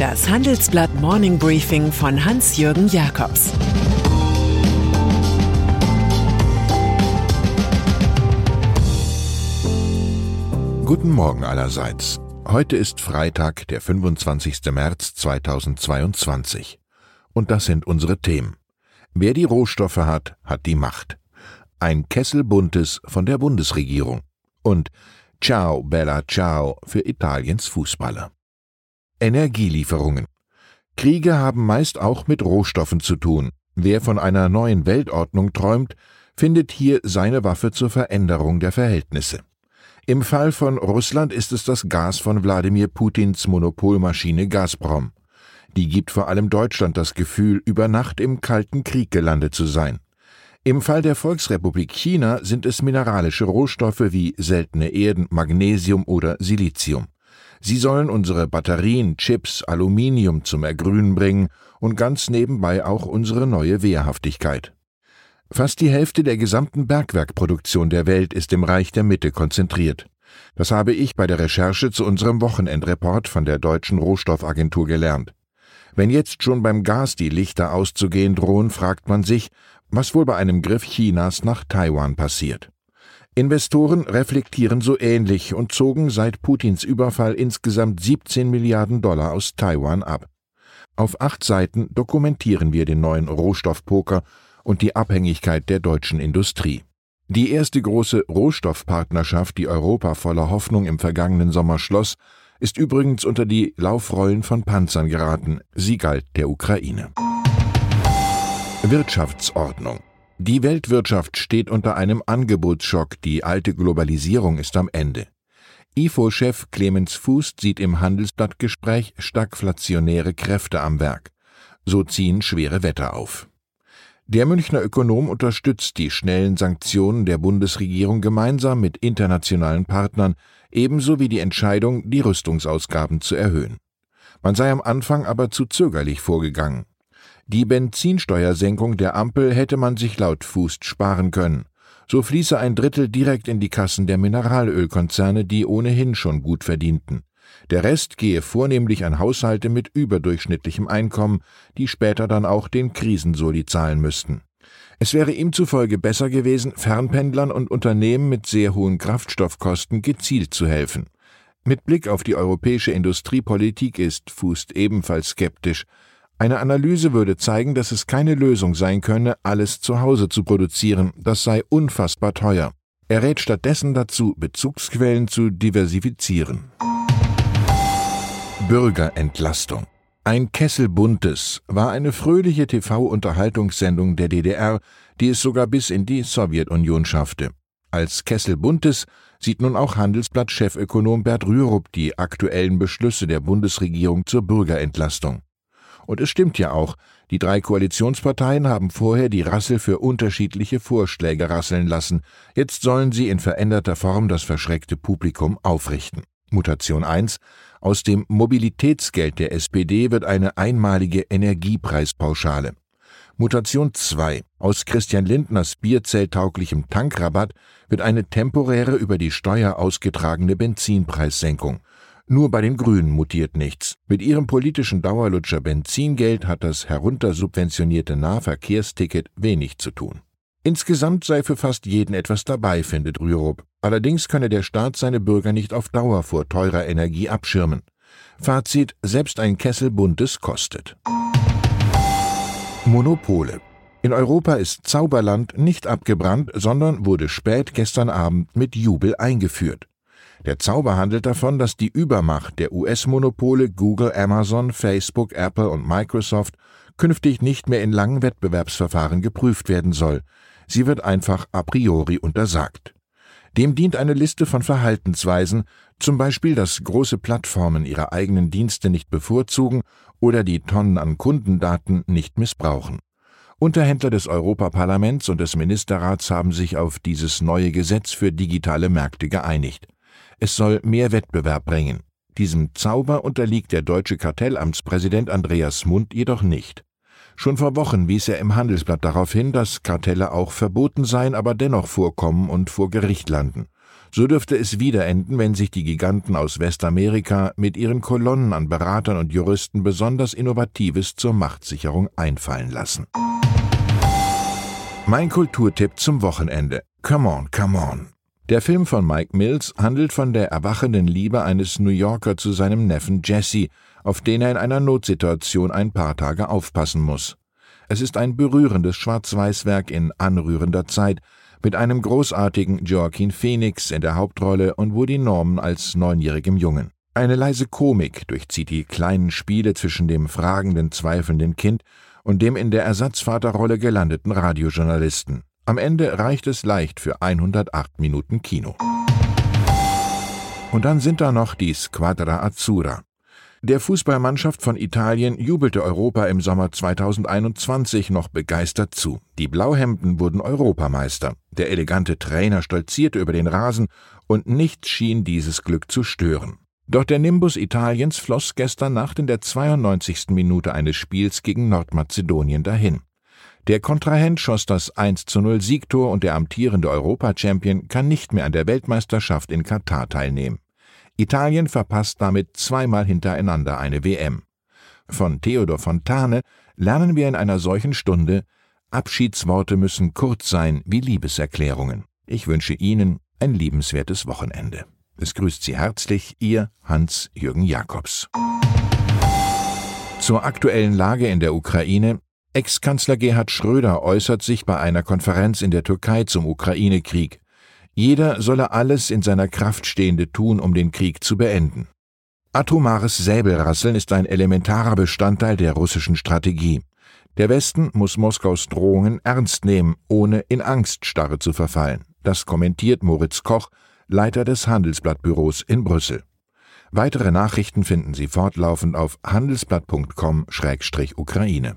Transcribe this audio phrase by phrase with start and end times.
[0.00, 3.52] Das Handelsblatt Morning Briefing von Hans-Jürgen Jakobs
[10.86, 12.18] Guten Morgen allerseits.
[12.48, 14.72] Heute ist Freitag, der 25.
[14.72, 16.78] März 2022.
[17.34, 18.56] Und das sind unsere Themen.
[19.12, 21.18] Wer die Rohstoffe hat, hat die Macht.
[21.78, 24.22] Ein Kessel Buntes von der Bundesregierung.
[24.62, 24.88] Und
[25.42, 28.32] Ciao Bella Ciao für Italiens Fußballer.
[29.20, 30.26] Energielieferungen.
[30.96, 33.50] Kriege haben meist auch mit Rohstoffen zu tun.
[33.74, 35.94] Wer von einer neuen Weltordnung träumt,
[36.36, 39.40] findet hier seine Waffe zur Veränderung der Verhältnisse.
[40.06, 45.12] Im Fall von Russland ist es das Gas von Wladimir Putins Monopolmaschine Gazprom.
[45.76, 50.00] Die gibt vor allem Deutschland das Gefühl, über Nacht im Kalten Krieg gelandet zu sein.
[50.64, 57.06] Im Fall der Volksrepublik China sind es mineralische Rohstoffe wie seltene Erden, Magnesium oder Silizium.
[57.62, 63.82] Sie sollen unsere Batterien, Chips, Aluminium zum Ergrünen bringen und ganz nebenbei auch unsere neue
[63.82, 64.72] Wehrhaftigkeit.
[65.52, 70.06] Fast die Hälfte der gesamten Bergwerkproduktion der Welt ist im Reich der Mitte konzentriert.
[70.54, 75.34] Das habe ich bei der Recherche zu unserem Wochenendreport von der Deutschen Rohstoffagentur gelernt.
[75.94, 79.48] Wenn jetzt schon beim Gas die Lichter auszugehen drohen, fragt man sich,
[79.90, 82.70] was wohl bei einem Griff Chinas nach Taiwan passiert.
[83.36, 90.02] Investoren reflektieren so ähnlich und zogen seit Putins Überfall insgesamt 17 Milliarden Dollar aus Taiwan
[90.02, 90.26] ab.
[90.96, 94.24] Auf acht Seiten dokumentieren wir den neuen Rohstoffpoker
[94.64, 96.82] und die Abhängigkeit der deutschen Industrie.
[97.28, 102.14] Die erste große Rohstoffpartnerschaft, die Europa voller Hoffnung im vergangenen Sommer schloss,
[102.58, 105.60] ist übrigens unter die Laufrollen von Panzern geraten.
[105.72, 107.12] Sie galt der Ukraine.
[108.82, 110.00] Wirtschaftsordnung
[110.42, 115.28] die Weltwirtschaft steht unter einem Angebotsschock, die alte Globalisierung ist am Ende.
[115.94, 121.30] IFO-Chef Clemens Fuß sieht im Handelsblattgespräch stagflationäre Kräfte am Werk.
[121.84, 123.48] So ziehen schwere Wetter auf.
[124.26, 130.36] Der Münchner Ökonom unterstützt die schnellen Sanktionen der Bundesregierung gemeinsam mit internationalen Partnern,
[130.70, 133.76] ebenso wie die Entscheidung, die Rüstungsausgaben zu erhöhen.
[134.42, 136.86] Man sei am Anfang aber zu zögerlich vorgegangen.
[137.52, 141.64] Die Benzinsteuersenkung der Ampel hätte man sich laut Fuß sparen können.
[142.06, 147.24] So fließe ein Drittel direkt in die Kassen der Mineralölkonzerne, die ohnehin schon gut verdienten.
[147.70, 151.40] Der Rest gehe vornehmlich an Haushalte mit überdurchschnittlichem Einkommen,
[151.76, 154.42] die später dann auch den Krisensoli zahlen müssten.
[155.00, 160.68] Es wäre ihm zufolge besser gewesen, Fernpendlern und Unternehmen mit sehr hohen Kraftstoffkosten gezielt zu
[160.68, 161.06] helfen.
[161.64, 165.84] Mit Blick auf die europäische Industriepolitik ist Fuß ebenfalls skeptisch.
[166.40, 171.12] Eine Analyse würde zeigen, dass es keine Lösung sein könne, alles zu Hause zu produzieren,
[171.14, 172.72] das sei unfassbar teuer.
[173.08, 176.72] Er rät stattdessen dazu, Bezugsquellen zu diversifizieren.
[178.70, 179.84] Bürgerentlastung.
[180.24, 184.80] Ein Kessel Buntes war eine fröhliche TV-Unterhaltungssendung der DDR,
[185.20, 187.50] die es sogar bis in die Sowjetunion schaffte.
[187.90, 189.04] Als Kessel Buntes
[189.40, 195.42] sieht nun auch Handelsblatt-Chefökonom Bert Rürup die aktuellen Beschlüsse der Bundesregierung zur Bürgerentlastung.
[196.10, 196.96] Und es stimmt ja auch,
[197.30, 202.22] die drei Koalitionsparteien haben vorher die Rassel für unterschiedliche Vorschläge rasseln lassen.
[202.56, 206.24] Jetzt sollen sie in veränderter Form das verschreckte Publikum aufrichten.
[206.50, 207.36] Mutation 1
[207.80, 212.72] Aus dem Mobilitätsgeld der SPD wird eine einmalige Energiepreispauschale.
[213.36, 217.52] Mutation 2 Aus Christian Lindners bierzelltauglichem Tankrabatt
[217.88, 221.78] wird eine temporäre über die Steuer ausgetragene Benzinpreissenkung.
[222.32, 223.96] Nur bei den Grünen mutiert nichts.
[224.06, 230.20] Mit ihrem politischen Dauerlutscher Benzingeld hat das heruntersubventionierte Nahverkehrsticket wenig zu tun.
[230.62, 233.64] Insgesamt sei für fast jeden etwas dabei, findet Rürup.
[233.80, 237.82] Allerdings könne der Staat seine Bürger nicht auf Dauer vor teurer Energie abschirmen.
[238.40, 240.96] Fazit, selbst ein Kessel Buntes kostet.
[242.84, 243.60] Monopole.
[244.02, 249.89] In Europa ist Zauberland nicht abgebrannt, sondern wurde spät gestern Abend mit Jubel eingeführt.
[250.46, 256.54] Der Zauber handelt davon, dass die Übermacht der US-Monopole Google, Amazon, Facebook, Apple und Microsoft
[256.96, 260.22] künftig nicht mehr in langen Wettbewerbsverfahren geprüft werden soll.
[260.66, 262.94] Sie wird einfach a priori untersagt.
[263.56, 265.64] Dem dient eine Liste von Verhaltensweisen,
[265.98, 269.82] zum Beispiel, dass große Plattformen ihre eigenen Dienste nicht bevorzugen
[270.20, 273.00] oder die Tonnen an Kundendaten nicht missbrauchen.
[273.58, 279.28] Unterhändler des Europaparlaments und des Ministerrats haben sich auf dieses neue Gesetz für digitale Märkte
[279.28, 279.86] geeinigt.
[280.38, 282.00] Es soll mehr Wettbewerb bringen.
[282.38, 286.84] Diesem Zauber unterliegt der deutsche Kartellamtspräsident Andreas Mund jedoch nicht.
[287.36, 291.54] Schon vor Wochen wies er im Handelsblatt darauf hin, dass Kartelle auch verboten seien, aber
[291.54, 293.66] dennoch vorkommen und vor Gericht landen.
[294.12, 298.68] So dürfte es wieder enden, wenn sich die Giganten aus Westamerika mit ihren Kolonnen an
[298.68, 303.06] Beratern und Juristen besonders Innovatives zur Machtsicherung einfallen lassen.
[305.06, 306.82] Mein Kulturtipp zum Wochenende.
[307.02, 308.19] Come on, come on.
[308.50, 312.88] Der Film von Mike Mills handelt von der erwachenden Liebe eines New Yorker zu seinem
[312.88, 313.68] Neffen Jesse,
[314.02, 317.36] auf den er in einer Notsituation ein paar Tage aufpassen muss.
[317.88, 321.20] Es ist ein berührendes Schwarz-Weiß-Werk in anrührender Zeit,
[321.62, 326.90] mit einem großartigen Joaquin Phoenix in der Hauptrolle und Woody Norman als neunjährigem Jungen.
[327.14, 331.82] Eine leise Komik durchzieht die kleinen Spiele zwischen dem fragenden, zweifelnden Kind
[332.24, 335.44] und dem in der Ersatzvaterrolle gelandeten Radiojournalisten.
[335.70, 338.74] Am Ende reicht es leicht für 108 Minuten Kino.
[340.72, 343.02] Und dann sind da noch die Squadra Azzurra.
[343.62, 349.20] Der Fußballmannschaft von Italien jubelte Europa im Sommer 2021 noch begeistert zu.
[349.38, 351.34] Die Blauhemden wurden Europameister.
[351.52, 353.86] Der elegante Trainer stolzierte über den Rasen
[354.26, 356.58] und nichts schien dieses Glück zu stören.
[356.88, 360.30] Doch der Nimbus Italiens floss gestern Nacht in der 92.
[360.30, 363.02] Minute eines Spiels gegen Nordmazedonien dahin.
[363.70, 368.44] Der Kontrahent schoss das 1 zu 0 Siegtor und der amtierende Europa-Champion kann nicht mehr
[368.44, 370.58] an der Weltmeisterschaft in Katar teilnehmen.
[371.16, 374.42] Italien verpasst damit zweimal hintereinander eine WM.
[375.08, 376.40] Von Theodor Fontane
[376.74, 378.42] lernen wir in einer solchen Stunde,
[378.90, 382.06] Abschiedsworte müssen kurz sein wie Liebeserklärungen.
[382.26, 384.84] Ich wünsche Ihnen ein liebenswertes Wochenende.
[385.16, 388.26] Es grüßt Sie herzlich Ihr Hans-Jürgen Jakobs.
[390.18, 392.18] Zur aktuellen Lage in der Ukraine.
[392.52, 397.40] Ex-Kanzler Gerhard Schröder äußert sich bei einer Konferenz in der Türkei zum Ukraine-Krieg.
[397.94, 401.86] Jeder solle alles in seiner Kraft Stehende tun, um den Krieg zu beenden.
[402.52, 406.82] Atomares Säbelrasseln ist ein elementarer Bestandteil der russischen Strategie.
[407.36, 412.04] Der Westen muss Moskaus Drohungen ernst nehmen, ohne in Angststarre zu verfallen.
[412.24, 413.70] Das kommentiert Moritz Koch,
[414.08, 416.24] Leiter des Handelsblattbüros in Brüssel.
[416.90, 421.76] Weitere Nachrichten finden Sie fortlaufend auf handelsblatt.com-ukraine.